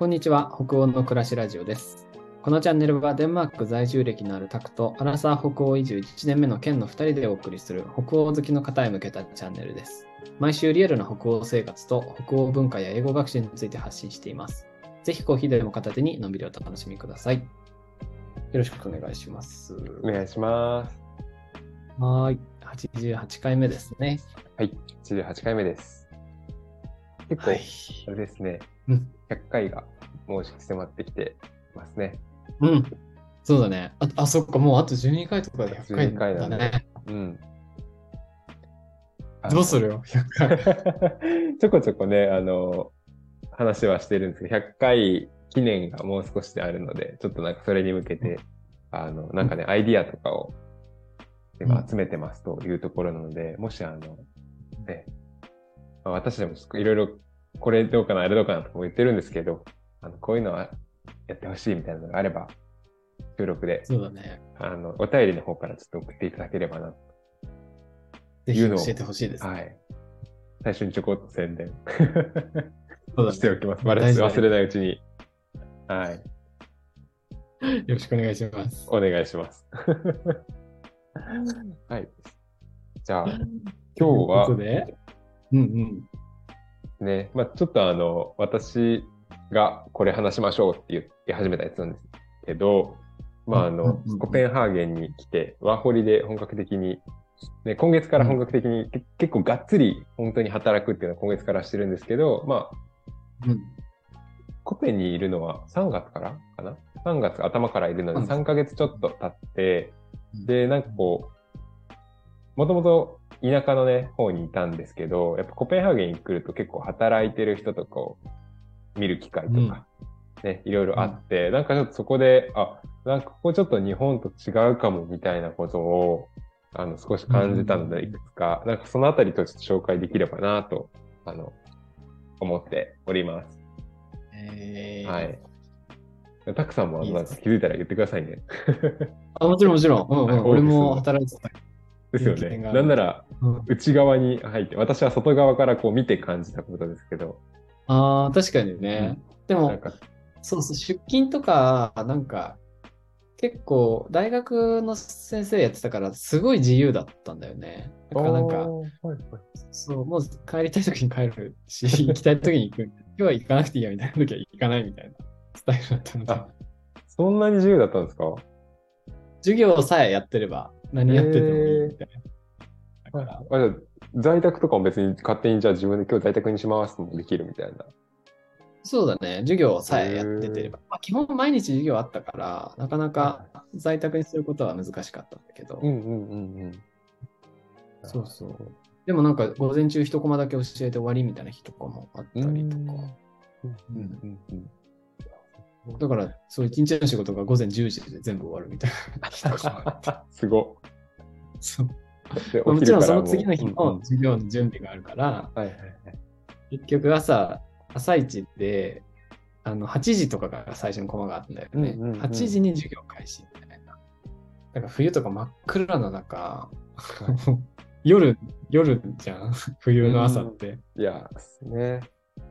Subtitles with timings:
[0.00, 2.08] こんにちは、北欧の暮らしラジオです。
[2.40, 10.06] このチャンネルはデンマーク在住歴のあるタクとアラサー北欧移住1年目の県の2人でお送りする北欧好きの方へ向けたチャンネルです。
[10.38, 14.66] 毎週リアルな北欧生活と北欧文化や英語学習について発信しています。
[15.04, 17.36] ぜひコーヒーでも片手にのんびりお楽しみください。
[17.36, 17.42] よ
[18.54, 19.76] ろしくお願いします。
[20.02, 20.98] お願いします。
[21.98, 22.40] はーい。
[22.64, 24.18] 88回目ですね。
[24.56, 25.99] はい、88回目です。
[27.30, 27.60] 結構、はい。
[28.08, 28.58] あれですね、
[28.88, 29.08] うん。
[29.30, 29.84] 100回が
[30.26, 31.36] もう迫ってきて
[31.76, 32.18] ますね。
[32.60, 32.84] うん。
[33.44, 33.92] そうだね。
[34.00, 36.86] あ、あそっか、もうあと12回とかで100回12回だなんね。
[37.06, 37.40] うん。
[39.50, 41.56] どうするよ、100回。
[41.58, 42.90] ちょこちょこね、あの、
[43.52, 48.40] 話はしてるんですけど、100回記念がもう少しであるので、ちょっとなんかそれに向けて、
[48.90, 50.52] あの、なんかね、アイディアとかを
[51.60, 53.98] 今集めてますというところなので、もしあの、
[54.86, 55.19] ね、まあ
[56.04, 57.08] 私でもいろいろ
[57.58, 59.64] これどうかな、あれどうかなとかも言ってるんですけど、
[60.00, 60.70] あのこういうのは
[61.28, 62.48] やってほしいみたいなのがあれば、
[63.38, 64.40] 収録で、そうだね。
[64.58, 66.94] あの、お便りの方からちょっと送っていただければな。
[68.46, 69.44] ぜひ教いうのをえてほしいです。
[69.44, 69.76] はい。
[70.62, 71.72] 最初にちょこっと宣伝
[73.16, 73.32] そうだね。
[73.32, 73.84] しておきます。
[73.84, 75.00] 忘れないうちに。
[75.88, 76.22] はい。
[77.86, 78.86] よろしくお願いします。
[78.88, 79.66] お願いします。
[81.88, 82.08] はい。
[83.04, 83.26] じゃあ、
[83.96, 84.46] 今日は
[85.52, 85.58] うん
[87.00, 87.06] うん。
[87.06, 89.04] ね、まあちょっとあの、私
[89.50, 92.02] がこれ話しましょうって言って始めたやつなんです
[92.46, 92.96] けど、
[93.46, 96.98] まああうんのコペンハーゲンに来て、ワーホリで本格的に、
[97.64, 103.60] ね、今月から本格的に、け結構がっつり本当に働くっていうのは今月からしてるんですけど、まあ、うん。
[104.62, 108.26] コペンにいるのは3月からかな ?3 月頭からいるのでうん。
[108.26, 109.92] 3ヶ月ちょっと経って、
[110.34, 110.46] うん。
[110.46, 111.92] で、なんかこう、
[112.56, 118.18] もともと田舎のね、方にいたんですけど、やっぱコペンハーゲンに来ると結構働いてる人とかを
[118.96, 119.86] 見る機会とか、
[120.42, 126.28] ね、いろいろあって、なんかちょっとそこで、あ、なんかここちょっと日本と違うかもみたいなことを、
[126.74, 130.90] あの、少し感じたのうんで、いくつか、なんかそのあたりとちょっと紹介できればなと、
[131.24, 131.52] あの、
[132.40, 133.58] 思っております。
[134.34, 135.38] えーはい。
[136.54, 138.40] たくさんもなんか気づいたら言ってくださいね。
[139.38, 140.08] あもちろんもちろん。
[140.08, 141.50] うんうん、はい俺も働いてた。
[142.12, 142.58] ですよね。
[142.58, 143.62] なんなら、うん。
[143.66, 147.38] 内側に入って、私は外側からこう見て感じたことですけど、
[147.86, 149.18] ああ、確かにね。
[149.46, 149.92] でもなん、か、
[150.42, 152.56] そうそう、出勤とか、なんか、
[153.36, 157.90] 結構、大学の先生やってたから、すごい自由だったんだよね。
[158.10, 159.18] だからなんか、はいはい。
[159.70, 162.82] そう、もう帰りたい時に帰るし、 行きたい時に行く。
[162.84, 165.12] 今日は行かなくていいやみたいな時は行かないみたいな。
[165.54, 166.32] スタイルだったので。
[166.32, 166.48] あ、
[167.06, 168.24] そんなに自由だったんですか？
[169.42, 172.08] 授業さえやってれば何やっててもいいみたい
[173.12, 173.20] な。
[173.20, 173.74] だから、
[174.14, 177.84] 在宅とかも別に勝手にじゃあ自分で今日在宅にしますもできるみたいな。
[178.82, 180.78] そうだね、授業さえやっててれば。
[180.88, 186.82] まあ、基本毎日授業あったから、なかなか在宅にすることは難しかったんだけど、うんうんうんうん。
[188.04, 188.56] そうそう。
[189.06, 192.82] でもなんか午前中一コマだけ教えて終わりみたいな日とかもあったりとか。
[193.64, 194.70] うんうんうん
[195.98, 200.24] だから、そう一日の仕事が午前10時で全部終わるみたいな。
[200.30, 200.76] すご。
[201.60, 205.76] そうもちろんそのう次の日うんうんの授業の準備があるから、はいはいはい。
[206.70, 207.60] 結局朝、
[207.92, 209.02] 朝一で、
[209.64, 211.90] あの、8時とかが最初のコマがあったんだよね。
[211.90, 213.98] うんうんうん8時に授業開始みたいな。
[214.74, 216.70] だから冬とか真っ暗な中、
[218.04, 218.38] 夜、
[218.70, 220.78] 夜じゃん、冬の朝って。
[220.96, 221.28] いや、
[221.62, 222.00] ね。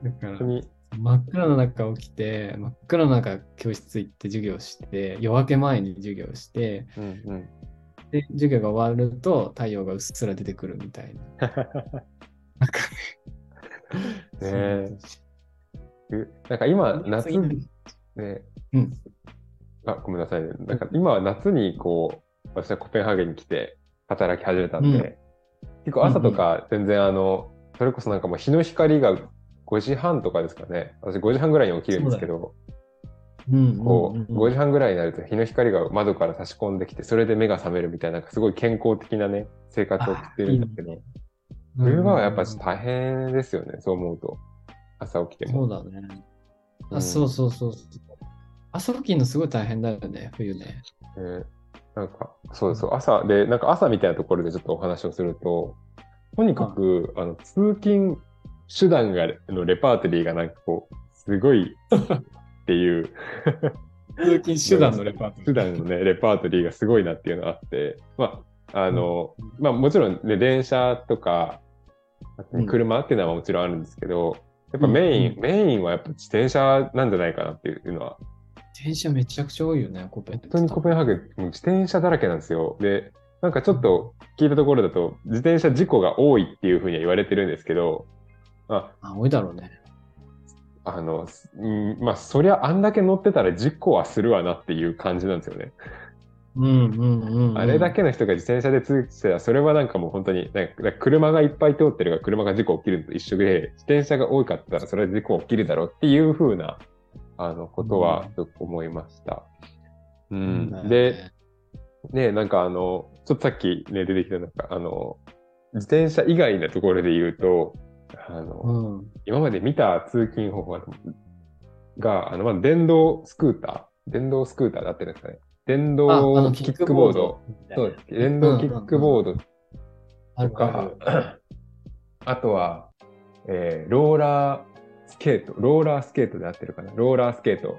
[0.03, 0.67] だから本当、に。
[0.97, 7.49] 真っ暗な中起きて、真っ暗な中教室行って授業して、夜明け前に授業して、うんうん。
[8.11, 11.47] で、授業が終わると太陽がうっすら出てくるみたいな。
[11.47, 12.79] なんか
[14.41, 14.97] ね
[16.11, 17.29] えなんか今、夏
[18.15, 18.41] ね、
[18.73, 18.93] うん。
[19.85, 20.41] あ、ごめんなさい。
[20.41, 20.49] ね。
[20.65, 25.17] なんか今は夏にこう、私はコペンハーゲンに来て働き始めたんで、
[25.85, 29.15] 結構朝とか全然あの、それこそなんかもう日の光が
[29.69, 30.95] 5時半とかですかね。
[31.01, 32.55] 私5時半ぐらいに起きるんですけど、
[33.51, 41.01] うんこう、うんうん5時半ぐらいになると日の光が窓から差し込んできて、それで目が覚めるみたいな、なんかすごい健康的なね、生活を送ってるんだけど、
[41.77, 44.37] 冬場はやっぱ大変ですよね、そう思うと。
[44.99, 45.67] 朝起きても。
[45.67, 46.07] そうだね。
[46.91, 47.73] あ、うんそうそうそう。
[48.71, 50.83] 朝起きるのすごい大変だよね、冬ね。
[51.17, 51.43] ね
[51.95, 55.75] なんか、そうそう、朝で、なんか朝みたいなところでちょっとお話をすると、
[56.35, 58.21] とにかく、あの、通勤
[58.69, 63.09] 手段が、のレパートリーがなんかこう、すごいっていう、
[64.17, 65.45] 通勤手段のレパートリー。
[65.45, 68.41] 手段のね、レパートリーがすごいなっていうのがあって、ま
[68.73, 71.61] あ、あの、まあもちろんね、電車とか、
[72.51, 72.65] うん。
[72.65, 74.37] 車っていうのはもちろんあるんですけど、
[74.71, 75.39] やっぱメイン、うん。
[75.39, 78.17] メインはやっぱ自転車なんじゃないかなっていうのは、
[78.55, 80.39] 自転車めちゃくちゃ多いよね、コペン。
[80.39, 82.77] 本当にコペンハーゲン、もう自転車だらけなんですよ。
[82.79, 83.11] で、
[83.41, 88.05] なんかちょっと聞いたところだと、自転車事故が多いっていうふうには言われてるんですけど、
[88.69, 89.71] あ、あ、多いだろうね。
[90.85, 91.27] あの、
[91.57, 95.71] うん、まあ、そりゃあんだけ乗ってたら事故はするわなっていう感じなんですよね。
[96.55, 97.57] うんうんうん、うん。
[97.57, 106.77] あれだけの人が自転車で通ってたら、それはなんかもう本当に、なんか車がいっぱい通ってるから車が事故起きるのと一緒で、自転車が多かったらそれは事故起きるだろうっていうふうな、
[107.37, 109.43] あの、ことはよく思いました。
[110.31, 110.89] うん。
[110.89, 111.31] で、、
[112.11, 115.17] ね、なんかあの、ちょっとさっきね、出てきたなんか、あの、
[115.73, 117.75] 自転車以外のところで言うと、
[118.27, 119.05] あの、うん。
[119.25, 120.79] 今まで見た通勤方法
[121.99, 125.39] が、あの、まず電動スクーター、電動スクーターだってるんですかね。
[125.65, 127.39] 電ああ動のキックボード。
[127.75, 128.05] そうです。
[128.07, 129.33] 電動キックボード
[130.47, 130.91] とか、
[132.25, 132.89] あとは、
[133.47, 136.91] えーローラースケート、ローラースケートで合ってるかな。
[136.95, 137.77] ローラースケート。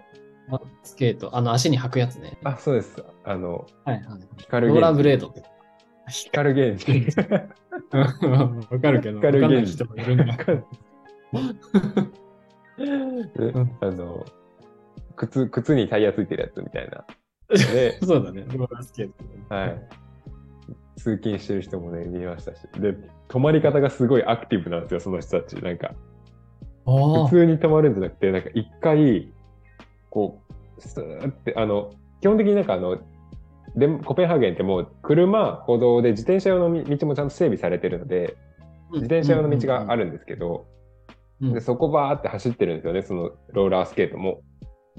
[0.53, 1.37] あスケート。
[1.37, 2.38] あの、足に履くやつね。
[2.44, 3.03] あ、そうです。
[3.25, 4.21] あの、はいはい。
[4.38, 5.32] 光ローラーブレード。
[6.09, 7.06] 光源氏。
[7.93, 10.37] わかるけど、わかんない人もいるんだ。
[12.77, 14.25] であの、
[15.17, 17.05] 靴、靴にタイヤついてるやつみたいな。
[17.49, 19.11] で、そうだね、ローラースケー
[19.49, 19.55] ト。
[19.55, 19.88] はい。
[20.97, 22.62] 通勤してる人もね、見ましたし。
[22.79, 22.97] で、
[23.29, 25.55] 止まり方がすごいアクティブなんですよ、その人たち。
[25.56, 25.94] なんか、
[26.87, 29.32] あ普通に止まるんじゃなくて、なんか一回、
[30.11, 30.43] こ
[30.77, 32.99] う、スーって、あの、基本的になんかあの、
[33.76, 38.37] でコペンハーゲンってもう車、歩道で自転車用の道もちゃんと整備されてるので、
[38.93, 40.00] 自転車用の道がある。
[40.00, 40.67] るんですけど、
[41.40, 44.43] うんでそこバーって走ってるんですよね、そのローラースケートも。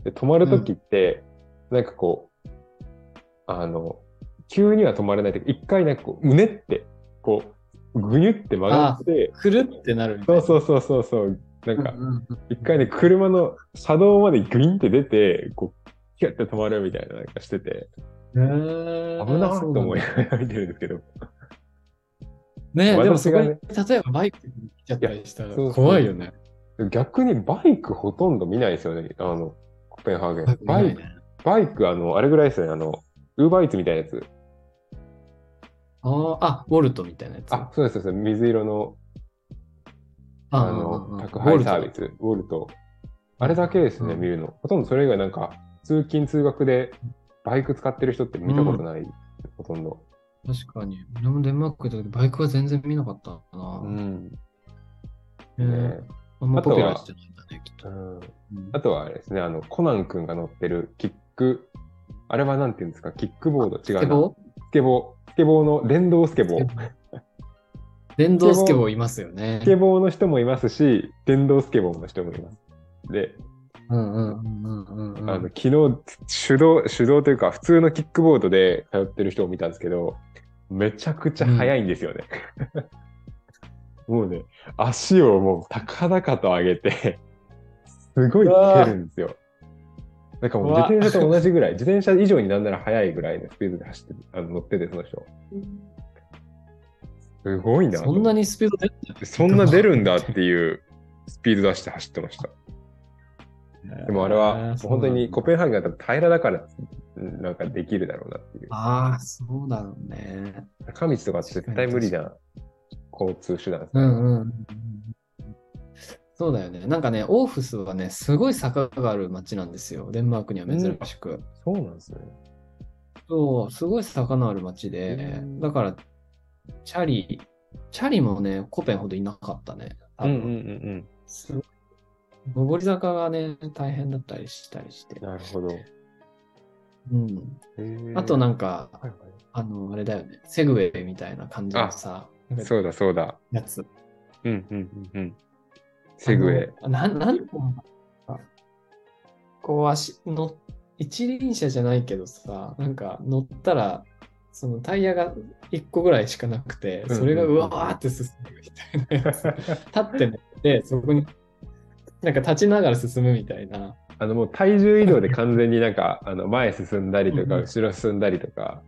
[0.04, 1.24] で止まるときって、
[1.70, 2.50] なんかこう、
[3.46, 4.00] あの、
[4.48, 6.86] 急には止まれないと一回なんかこう、うねって、
[7.22, 7.44] こ
[7.94, 10.42] う、ぐにゅって曲がって、くるってなるみたいな。
[10.42, 15.90] そうそうそうそうそう、なんかう、んうん一回ね、車の車道までグインって出て、こう、
[16.22, 17.90] キュッて止まるみたいななんかしてて、
[18.36, 18.44] うん。
[18.44, 21.00] へー危なーと思いながら見てるんですけど。
[22.76, 26.32] ねでもそこに、私例えばバイクに来ちゃったりしたら怖いよね。
[26.92, 29.56] 逆にバイクほとんど見ないですよね、あの、
[29.90, 30.66] コペンハーゲン。
[30.68, 31.10] バイク、ね。
[31.44, 32.94] バイク、あの、あれぐらいですよね、あの、
[33.38, 34.24] ウーバーイーツみたいなやつ。
[36.04, 37.52] あーあ、ウォルトみたいなやつ。
[37.52, 38.14] あ、そうです、そうです。
[38.14, 38.96] 水色の、
[40.52, 42.68] ああの、宅配サービス、ウォルト。
[43.40, 44.54] あれだけですね、うん見るの。
[44.62, 45.54] ほとんどそれ以外なんか、
[45.84, 46.92] 通勤通学で
[47.44, 49.06] バイク使ってる人って見たことない、
[49.58, 50.00] ほとんど。
[50.46, 50.98] 確かに。
[51.18, 53.82] 俺もデンマーク行った時バイクは全然見なかったな。
[53.84, 54.32] うん。
[55.58, 56.00] へーね
[56.42, 57.90] あんまあとはポピュラーじゃないんだね、きっと。
[57.90, 58.22] うんうん
[58.74, 61.70] あとはあれですね、あの、コナン君が乗ってるキック、
[62.28, 64.00] あれはなんて言うんですか、キックボード違うな。
[64.02, 64.36] スケボ
[64.68, 65.32] スケボー。
[65.32, 66.66] スケボーの、電動スケボー。
[66.66, 66.92] ー
[68.18, 69.66] 電動スケボーいますよねス。
[69.66, 72.58] ケボーの人もいますし、電動スケボーの人もいます。
[73.10, 73.36] で、
[73.92, 75.30] うんうんうんうんうんうん。
[75.30, 75.70] あの昨日
[76.48, 80.16] 手動、手動というか、普通のキックボードで通ってる人を見たんですけど、
[80.70, 82.24] めちゃくちゃ速いんですよね。
[84.08, 84.44] もうね、
[84.78, 87.20] 足をもう高々と上げて、
[88.14, 89.36] すごい蹴るんですよ。
[90.40, 95.24] なんかもう自転車と同じぐらい、自転車以上になんなら速いぐらいのスピードで走ってる、あの乗ってて、その人。
[97.44, 98.00] すごいな。
[98.00, 100.82] そんなにスピード出るそんな出るんだっていう
[101.28, 102.50] スピード出して走ってました。
[103.84, 106.66] でもあれは、本当にコペンハーゲンだったら平らだから、
[107.16, 108.68] うんなんかできるだろうなっていう。
[108.72, 110.68] ああ、そうだろうね。
[110.86, 112.34] 坂道とか絶対無理な
[113.12, 114.04] 交通手段ですね。
[114.04, 114.52] うんうんうん。
[116.36, 116.88] そうだよね。
[116.88, 120.10] なんかね、オーフスはね、すごい坂がある街なんですよ。
[120.12, 121.44] デンマークには珍しく。
[121.64, 122.20] そうなんですね。
[123.28, 125.96] そう、すごい坂のある街でう、んだから、
[126.84, 127.42] チャリ、
[127.92, 129.98] チャリもね、コペンほどいなかったね。
[130.18, 131.64] 多分んすごい
[132.56, 135.26] 上り坂がね、大変だったりしたりしてうん。。
[135.28, 135.70] なるほど。
[137.12, 138.18] うん。
[138.18, 139.14] あとなんか、はいはい
[139.54, 142.28] あの、あれだよね、セグウェイみたいな感じのさ、
[142.64, 143.38] そうだそうだ。
[143.52, 143.86] やつ。
[144.44, 145.36] うんうんうんうん。
[146.18, 146.90] セグウェイ。
[146.90, 147.48] なん、なん
[149.62, 150.56] こう足の、
[150.98, 154.04] 一輪車じゃないけどさ、なんか乗ったら、
[154.52, 155.34] そのタイヤが
[155.72, 159.48] 1個ぐらいしかなくて、それがうわーって進むみたいなやつ。
[159.88, 161.26] 立って寝て、そこに、
[162.22, 163.96] なんか立ちながら進むみたいな。
[164.20, 168.84] あのもう体重移動で完全になんか、 あの前進んだりとか、後ろ進んだりとか、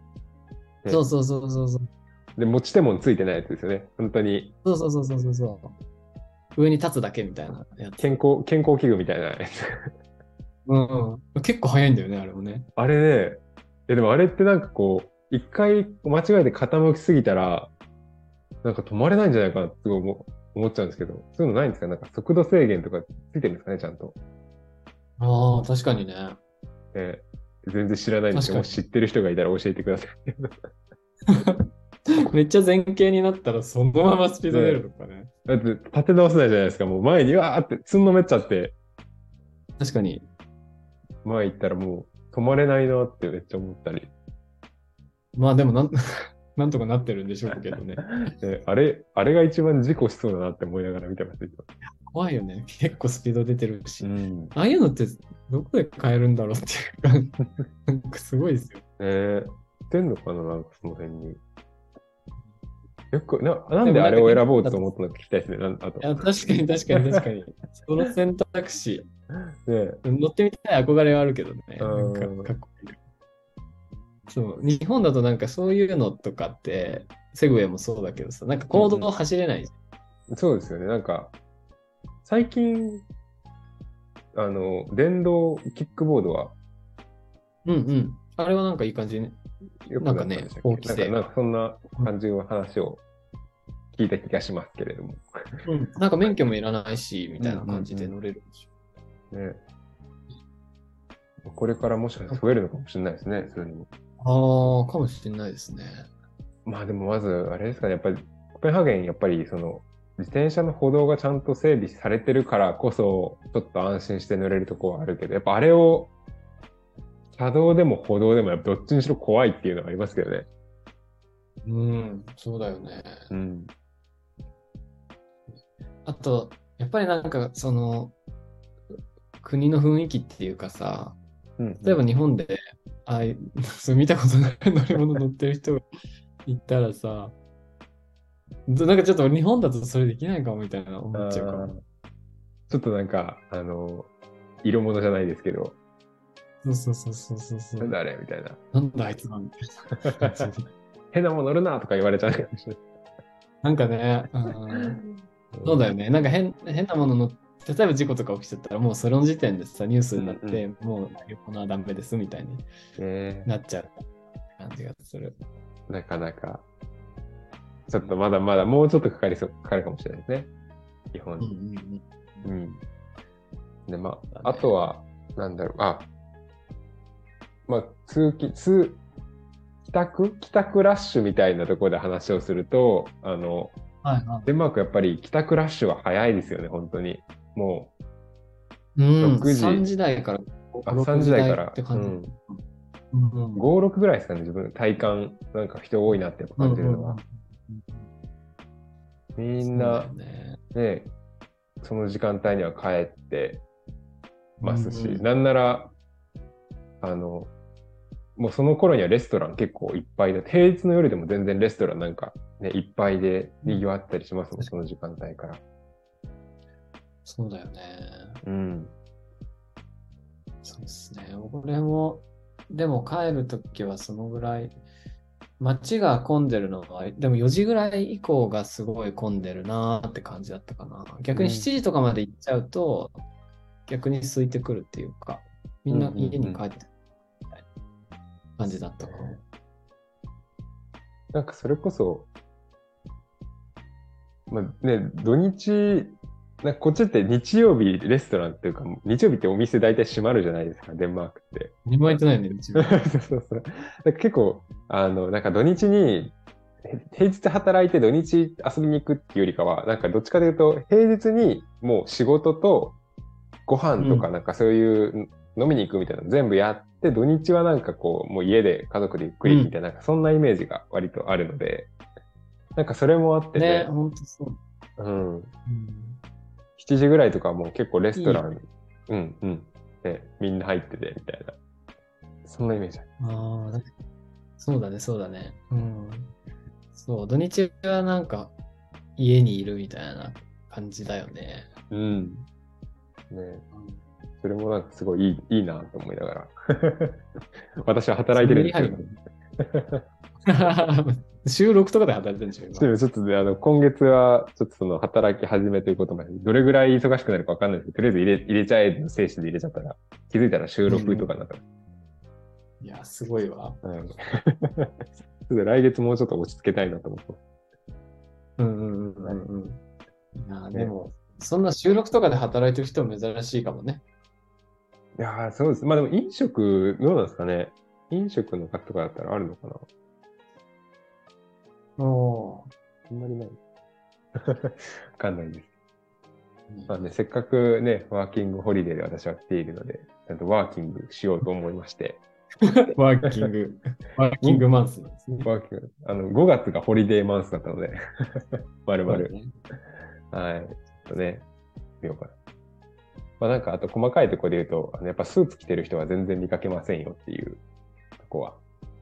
[0.86, 2.40] ねそうそうそうそうそう。
[2.40, 3.88] で、持ち手もついてないやつですよね。
[3.98, 5.62] 本当にそうそうそうそうそ
[6.58, 6.62] う。
[6.62, 7.98] 上に立つだけみたいなやつ。
[7.98, 9.66] 健康、健康器具みたいなやつ。
[10.68, 12.64] うんうん、結構早いんだよね、あれもね。
[12.76, 13.38] あれね、
[13.88, 17.70] え、でもあれってなんかこう、一回間違えて傾きすぎたら、
[18.64, 20.02] なんか止まれないんじゃないかなってすごい
[20.56, 21.88] 思思っちゃうんですけど、そういうのないんですか？
[21.88, 23.02] なんか速度制限とか
[23.34, 24.14] ついてるんですかね、ちゃんと。
[25.20, 26.14] ああ、確かにね。
[26.96, 27.20] ね
[27.68, 30.10] 全然知らないんですけど、も確し知ってる人がいたら教えてください。
[32.34, 35.30] めっちゃ前傾になったらそのままスピード出るのかね。
[35.46, 36.86] だって立て直せないじゃないですか。
[36.86, 38.74] もう前にわーってつんのめっちゃって、
[39.80, 40.22] 確かに。
[41.24, 44.10] 前行ったらもう止まれないなってめっちゃ思ったり。
[45.38, 45.92] まあでもなん、
[46.56, 47.96] なんとかなってるんでしょうけどね。
[48.42, 51.66] ねあれ、あれが一番事故しそうだなって思いながら見てます、いつも
[52.14, 52.64] 怖いよね。
[52.68, 54.06] 結構スピード出てるし。
[54.06, 54.48] ん。
[54.54, 55.06] ああいうのって
[55.50, 57.48] どこで買えるんだろうっていうか、
[57.88, 58.80] なんかすごいですよ。
[58.80, 59.46] ねえ、
[59.86, 61.36] ってんのかな、なんかその辺に。
[63.12, 65.58] よく、ななんであれを選ぼうと思ったのか聞きたいですね。
[65.58, 66.00] なんあと。
[66.00, 67.44] 確かに確かに確かに。
[67.88, 69.04] その選択肢、
[69.68, 71.62] ね乗ってみたい憧れはあるけどね。
[71.80, 73.03] うんなんかかっこいい。
[74.30, 79.72] そう、日本だとなんかそういうのとかって、セグウェイもそうだけどさ、なんか行動走れないじ
[80.36, 80.86] そうですよね。
[80.86, 81.30] なんか、
[82.24, 83.02] 最近、
[84.36, 86.52] あの、電動キックボードは。
[87.66, 88.18] うんうん。
[88.38, 89.34] あれはなんかいい感じね。
[89.90, 92.98] よくなんかね大きさなんかそんな感じの話を
[93.98, 95.16] 聞いた気がしますけれども。
[95.68, 95.92] うん。
[95.98, 99.36] なんか免許もいらないし、みたいな感じで乗れるでしょ。
[99.38, 99.56] ね
[101.56, 103.88] これからもしかしたら増えるのかもしれないですね、そういうのも。
[104.26, 105.84] ああ、かもしれないですね。
[106.66, 108.18] まあでもまず、あれですかね、やっぱり、
[108.54, 109.82] コペンハーゲン、やっぱりその、
[110.18, 116.08] 自転車の歩道がちゃんと整備されてるからこそ、ちょっと安心して乗れるところはあるけど、やっぱあれを、
[117.38, 120.48] 車道でも歩道でも、やっぱどっちにしろ怖いっていうのはありますけどね。
[121.66, 123.04] うん、そうだよね。
[123.32, 123.68] うん。
[126.06, 128.12] あと、やっぱりなんかその、
[129.42, 131.16] 国の雰囲気っていうかさ、
[131.58, 132.60] うん、例えば日本で、
[133.06, 133.22] あ
[133.64, 135.82] そう見たことない乗り物乗ってる人が
[136.46, 137.32] いたらさ、
[138.68, 141.84] どなんかちょっと日本だとそれできないかもみたいな思っちゃうかあーも。
[142.70, 144.06] ちょっとなんか、あの、
[144.64, 145.74] 色物じゃないですけど、
[146.66, 147.80] そうそうそうそうそうそう。
[147.82, 148.52] なんだあれみたいな。
[148.72, 150.34] なんだあいつはみたいな。
[151.12, 152.78] 変なもの乗るなとか言われちゃうかもしれ
[153.62, 154.50] なんかね、うんな
[154.90, 154.98] い。
[155.66, 156.10] そうだよね。
[156.10, 157.32] なんか変変なものの、
[157.68, 161.10] 例えば事故とか起きちゃったら、もうその時点でさ、ニュースになって、もう
[161.46, 162.58] このはダメですみたいに
[162.98, 163.90] ねなっちゃう
[164.58, 165.36] 感じがする。
[165.90, 166.60] なかなか、
[167.90, 170.48] ちょっとまだまだもうちょっとかかりそう、かかるかもしれないですね。
[171.14, 171.48] 日本うんに。
[171.48, 171.68] うん
[172.46, 172.80] うんうん。
[173.88, 175.02] で、まあ、あとは、
[175.38, 176.00] なんだろう、あ、
[177.68, 178.96] まあ、通勤、通、
[179.86, 180.40] 帰宅？
[180.40, 183.72] 帰宅ラッシュみたいなところで話をすると、あの、
[184.04, 184.46] はいはい。
[184.46, 187.22] デンマークやっぱり帰宅ラッシュは早いですよね、本当に。
[187.56, 187.94] も
[188.98, 189.04] う。
[189.04, 189.66] ん、6時。
[189.66, 190.48] 3時台からう、
[190.86, 191.66] あ6 3時台から。
[191.66, 192.08] って、う感じ。
[192.08, 192.24] ん、うん。
[193.14, 197.16] うん5、6ぐらいですかね、自分、体感、なんか人多いなって感じるのは。
[199.38, 200.58] みんなね。
[200.76, 201.06] ね、
[201.84, 203.62] その時間帯には帰って
[204.62, 205.90] ますし、なんなら、
[207.02, 207.48] あの、
[208.36, 215.60] もうその頃にはレストラン結構いっぱいで、平日の夜でも全然レストランなんかね、いっぱいで賑わったりしますもんその時間帯から。
[217.26, 217.82] そうだよね。
[218.46, 218.90] うん。
[220.62, 221.36] そうですね。
[221.52, 222.22] 俺も、
[222.70, 224.70] でも帰るときはそのぐらい、
[225.60, 231.06] 街が混んでるのは、でも4時ぐらい以降がすごい混んでるなーって感じだったかな。
[231.22, 233.12] 逆にうん7時とかまで行っちゃうと、
[233.88, 235.40] 逆に空いてくるっていうか、
[235.86, 236.88] みんな家に帰ってる
[237.42, 237.64] みたい
[238.12, 238.18] な
[238.58, 239.38] 感じだったかも。
[241.34, 242.28] なんかそれこそ、
[244.48, 246.08] まあね、土日、
[246.64, 251.72] なんかこっちって日曜日レストランっていうか、日曜日ってお店大体閉まるじゃないですか、デンマークって。
[251.86, 252.84] 何もやってないね、うちは。
[253.04, 253.64] そうそうそう。
[254.06, 256.32] なんか結構、あの、なんか土日に、
[256.86, 262.94] へ平日働いて土日遊びに行くっていうよりかは、なんかどっちかというと、平日にもう仕事と
[263.66, 271.88] ご飯とかなんかそういう飲みに行くみたいなの全部やって、土日はなんかこう、もう家で家族でゆっくりみたいな、なんかそんなイメージが割とあるので、
[272.78, 275.04] なんかそれもあってね、ね、ほんとそう。
[275.04, 275.36] うん。
[275.36, 276.13] うん
[276.88, 278.60] 7時ぐらいとかはもう結構レストラン、
[279.10, 279.64] うんうん。
[280.04, 281.54] で、みんな入っててみたいな。
[282.46, 283.10] そんなイメージある。
[283.22, 283.72] あ
[284.58, 285.54] そうだね、そうだね。
[285.72, 286.10] うん。
[286.94, 288.50] そう、土日はなんか
[289.18, 290.32] 家にいるみたいな
[290.70, 291.66] 感じだよね。
[291.90, 292.34] うん。
[293.32, 293.60] ね
[294.42, 296.48] それもなんかすごいいいいいなと思いながら。
[297.86, 298.82] 私は働いてるんです
[299.66, 300.04] けど、
[301.46, 302.98] 収録とかで働いてるんでしょ、今。
[302.98, 309.96] ちょっとね、あの、今月はちょっとその働き始めということまで、どれぐらい忙しくなるかわかんないですけど、とりあえず入れ入れちゃえの精神で入れちゃったら、
[310.32, 311.58] 気づいたら収録とかなんか、
[312.82, 313.74] いや、すごいわ。
[313.82, 314.10] うん。
[315.66, 317.34] 来月もうちょっと落ち着けたいなと思って。
[318.60, 319.62] うんうんうんうんうん。
[319.62, 324.02] いやでも、そんな収録とかで働いてる人も珍しいかもね。
[325.20, 325.86] いやーそうです。
[325.86, 327.70] まあでも飲食、どうなんですかね。
[328.12, 329.76] 飲食の方とかだったらあるのかな
[331.98, 332.64] お
[333.12, 333.50] あんまりない。
[334.36, 334.56] わ
[335.18, 335.74] かんないです。
[336.88, 342.18] まあね、せっかくね、ワーキングホリデーで私は来ているので、ちゃんとワーキングしようと思いまして、
[342.98, 343.80] ワーキング、
[344.18, 345.38] ワーキングマンスなんですね。
[345.46, 347.92] ワーキング、あの、5月がホリデーマンスだったので、
[348.86, 349.32] まるまる。
[349.32, 349.44] ね
[350.32, 350.68] はい。
[350.68, 350.76] ちょっ
[351.10, 351.42] とね、
[352.02, 352.32] 見ようかな。
[353.40, 357.58] まあなんか、あと細かいところで言うと、あのやっぱスーツ着てる人は全然見かけませんよっていう
[358.18, 358.56] とこは。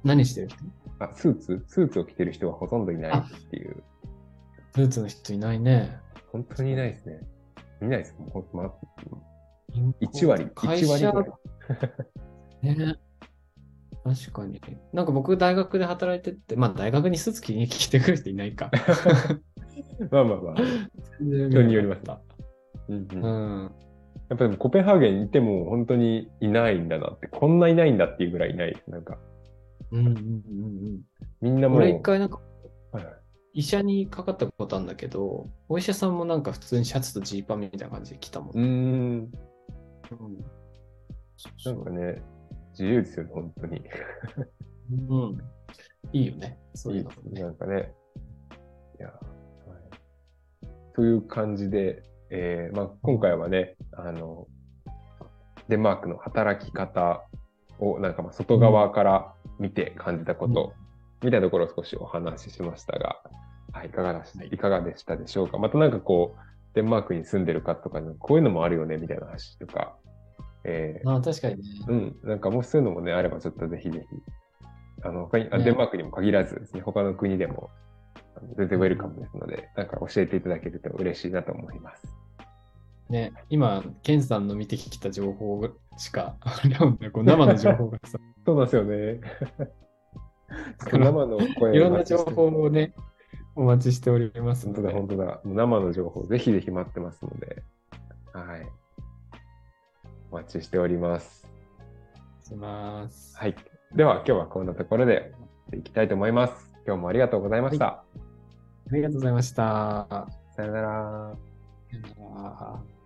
[0.04, 0.66] 何してる人？
[1.02, 1.64] あ、スーツ？
[1.68, 3.84] スーツを着てる人はほとんどいないっていう。
[4.74, 5.98] ブーツの人いないね。
[6.32, 7.20] 本当にいないですね。
[7.82, 8.16] いないです。
[8.18, 8.72] もんとま、
[10.02, 11.12] 1割、1会社？
[11.12, 12.76] 割ぐらい。
[12.78, 12.96] ね。
[14.04, 14.60] 確かに。
[14.94, 18.72] なんか僕大学で働いてて、まあ大学にスーツ着に来てくる人いないか。
[20.12, 20.56] まあまあまあ。
[21.20, 22.02] 人によります
[22.90, 23.28] うんうんう
[23.68, 23.72] ん。
[24.30, 28.90] やっぱでもコペンハーゲンにいても本当にいないんだなって、こんないないんだっていうぐらいいないです。
[28.90, 29.20] なんか、
[29.92, 31.02] うんうんうんうん。
[31.42, 32.40] みんなもう、俺一回なんか
[32.92, 33.16] はいはい
[33.54, 38.50] 医者にかかったことあるんだけど、お医者さんもなんか普通にシャツとジーパンみたいな感じで来たもん。
[38.52, 39.32] うーん、うん
[41.66, 42.22] なんかね、
[42.72, 43.82] 自由ですよね、本当に。
[45.10, 45.38] うん。
[46.14, 46.58] いいよね。
[46.74, 47.42] そういうのもね。
[47.42, 47.94] なんかね。
[49.00, 54.48] いや、はい、という感じで、えーまあ、今回はね、あの、
[55.68, 57.26] デンマークの働き方
[57.82, 60.74] をなんかまあ外側から見て感じたこと、
[61.22, 63.22] みたいなところを少しお話ししましたが、
[63.74, 65.58] はい、いかがでしはいいかがでしたでしょうか？
[65.58, 66.40] またなんかこう、
[66.74, 69.98] デンマークに住んでる方とかにこういうのもあるよねみたいな話とか、
[70.64, 71.62] えーああ、確かにね。
[71.88, 74.16] うん、なんかもしそういうのもね、あればちょっとぜひぜひ、
[75.04, 77.70] あの、他に、あねデンマークにも限らずですね、他の国でも、
[78.58, 82.08] 全然ウェルカムですので、なんか教えていただけると嬉しいなと思います。
[83.12, 85.62] ね、今、ケンさんの見てきた情報
[85.98, 86.50] しか、こ
[87.20, 89.20] う生の情報がさ、 そうですよね。
[90.90, 92.94] 生の声いろんな情報をね、
[93.56, 94.66] お待ちしております。
[94.66, 95.42] 本当だ、本当だ。
[95.44, 97.64] 生の情報、ぜひぜひ待ってますので、
[98.32, 98.68] はい。
[100.32, 101.46] お待ちしております。
[102.44, 103.38] します。
[103.38, 103.56] はい。
[103.94, 105.34] では、今日はこんなところで
[105.74, 106.74] いきたいと思います。
[106.88, 107.88] 今日もありがとうございました。
[107.88, 110.30] ありがとうございました。
[110.56, 111.36] さよなら。
[111.92, 113.01] さよなら